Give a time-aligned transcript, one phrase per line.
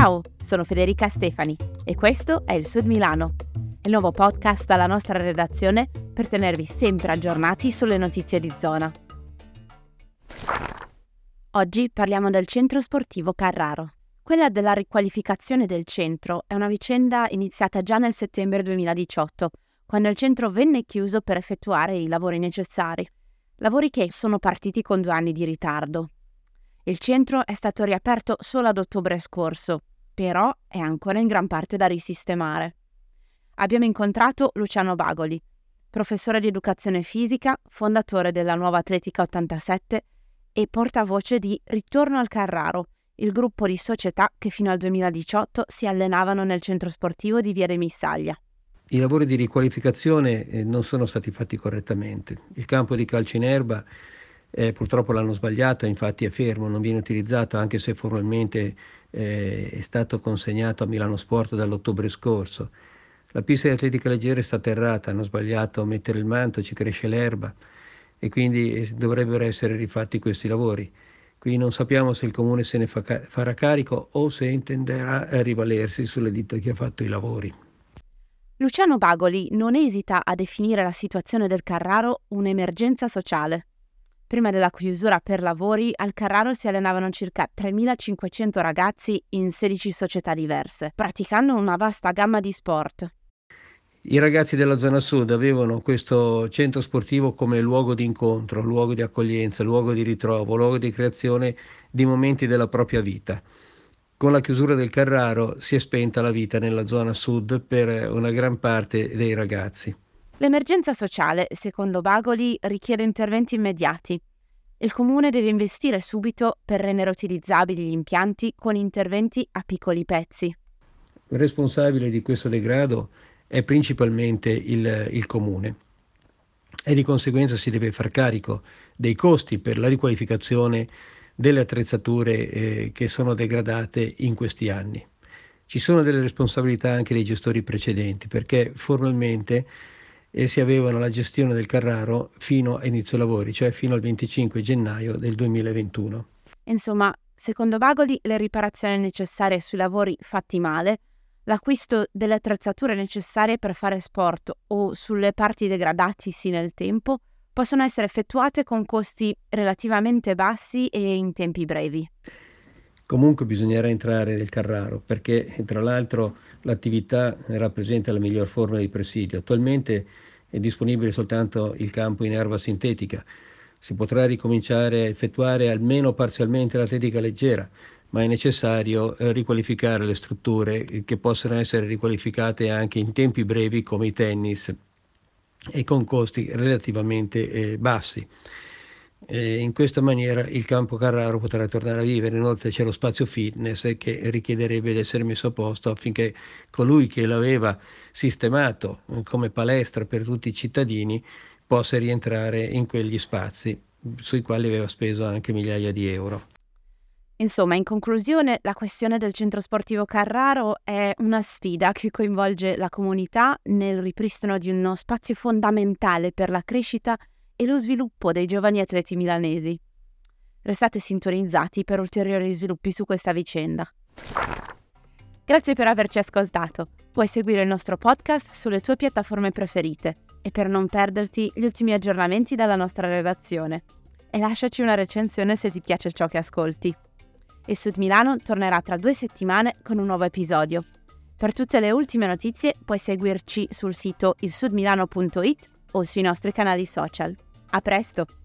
[0.00, 3.34] Ciao, sono Federica Stefani e questo è il Sud Milano,
[3.82, 8.90] il nuovo podcast dalla nostra redazione per tenervi sempre aggiornati sulle notizie di zona.
[11.50, 13.92] Oggi parliamo del centro sportivo Carraro.
[14.22, 19.50] Quella della riqualificazione del centro è una vicenda iniziata già nel settembre 2018,
[19.84, 23.06] quando il centro venne chiuso per effettuare i lavori necessari.
[23.56, 26.12] Lavori che sono partiti con due anni di ritardo.
[26.84, 29.82] Il centro è stato riaperto solo ad ottobre scorso,
[30.20, 32.76] però è ancora in gran parte da risistemare.
[33.54, 35.40] Abbiamo incontrato Luciano Bagoli,
[35.88, 40.04] professore di educazione fisica, fondatore della Nuova Atletica 87
[40.52, 45.86] e portavoce di Ritorno al Carraro, il gruppo di società che fino al 2018 si
[45.86, 48.38] allenavano nel centro sportivo di Via de Missaglia.
[48.88, 52.42] I lavori di riqualificazione eh, non sono stati fatti correttamente.
[52.56, 53.82] Il campo di calcio in erba
[54.50, 58.74] eh, purtroppo l'hanno sbagliato, infatti è fermo, non viene utilizzato anche se formalmente
[59.10, 62.70] eh, è stato consegnato a Milano Sport dall'ottobre scorso.
[63.32, 66.74] La pista di atletica leggera è stata errata, hanno sbagliato a mettere il manto, ci
[66.74, 67.54] cresce l'erba
[68.18, 70.90] e quindi eh, dovrebbero essere rifatti questi lavori.
[71.38, 76.04] Qui non sappiamo se il comune se ne fa, farà carico o se intenderà rivalersi
[76.04, 77.54] sulle ditte che ha fatto i lavori.
[78.56, 83.68] Luciano Bagoli non esita a definire la situazione del Carraro un'emergenza sociale.
[84.30, 90.34] Prima della chiusura per lavori, al Carraro si allenavano circa 3.500 ragazzi in 16 società
[90.34, 93.12] diverse, praticando una vasta gamma di sport.
[94.02, 99.02] I ragazzi della zona sud avevano questo centro sportivo come luogo di incontro, luogo di
[99.02, 101.56] accoglienza, luogo di ritrovo, luogo di creazione
[101.90, 103.42] di momenti della propria vita.
[104.16, 108.30] Con la chiusura del Carraro si è spenta la vita nella zona sud per una
[108.30, 109.92] gran parte dei ragazzi.
[110.42, 114.18] L'emergenza sociale, secondo Bagoli, richiede interventi immediati.
[114.78, 120.46] Il comune deve investire subito per rendere utilizzabili gli impianti con interventi a piccoli pezzi.
[121.28, 123.10] Il responsabile di questo degrado
[123.46, 125.76] è principalmente il, il comune
[126.86, 128.62] e di conseguenza si deve far carico
[128.96, 130.86] dei costi per la riqualificazione
[131.34, 135.06] delle attrezzature eh, che sono degradate in questi anni.
[135.66, 139.66] Ci sono delle responsabilità anche dei gestori precedenti perché formalmente
[140.30, 145.16] essi avevano la gestione del Carraro fino a inizio lavori, cioè fino al 25 gennaio
[145.16, 146.26] del 2021.
[146.64, 151.00] Insomma, secondo Bagoli, le riparazioni necessarie sui lavori fatti male
[151.44, 157.18] l'acquisto delle attrezzature necessarie per fare sport o sulle parti degradatisi nel tempo
[157.52, 162.08] possono essere effettuate con costi relativamente bassi e in tempi brevi.
[163.10, 169.40] Comunque bisognerà entrare nel Carraro perché tra l'altro l'attività rappresenta la miglior forma di presidio.
[169.40, 170.06] Attualmente
[170.48, 173.24] è disponibile soltanto il campo in erba sintetica.
[173.80, 177.68] Si potrà ricominciare a effettuare almeno parzialmente l'atletica leggera,
[178.10, 183.44] ma è necessario eh, riqualificare le strutture eh, che possono essere riqualificate anche in tempi
[183.44, 184.72] brevi come i tennis
[185.72, 188.24] e con costi relativamente eh, bassi.
[189.26, 193.26] E in questa maniera il campo Carraro potrà tornare a vivere, inoltre c'è lo spazio
[193.26, 196.34] fitness che richiederebbe di essere messo a posto affinché
[196.70, 197.78] colui che l'aveva
[198.12, 201.22] sistemato eh, come palestra per tutti i cittadini
[201.66, 203.80] possa rientrare in quegli spazi
[204.16, 206.46] sui quali aveva speso anche migliaia di euro.
[207.36, 212.90] Insomma, in conclusione, la questione del centro sportivo Carraro è una sfida che coinvolge la
[212.90, 217.16] comunità nel ripristino di uno spazio fondamentale per la crescita
[217.60, 219.78] e lo sviluppo dei giovani atleti milanesi.
[220.62, 223.86] Restate sintonizzati per ulteriori sviluppi su questa vicenda.
[225.44, 226.88] Grazie per averci ascoltato.
[227.12, 231.92] Puoi seguire il nostro podcast sulle tue piattaforme preferite e per non perderti gli ultimi
[231.92, 233.82] aggiornamenti dalla nostra redazione.
[234.30, 236.96] E lasciaci una recensione se ti piace ciò che ascolti
[237.66, 240.82] e Sud Milano tornerà tra due settimane con un nuovo episodio.
[241.36, 247.36] Per tutte le ultime notizie puoi seguirci sul sito ilsudmilano.it o sui nostri canali social.
[247.72, 248.39] A presto!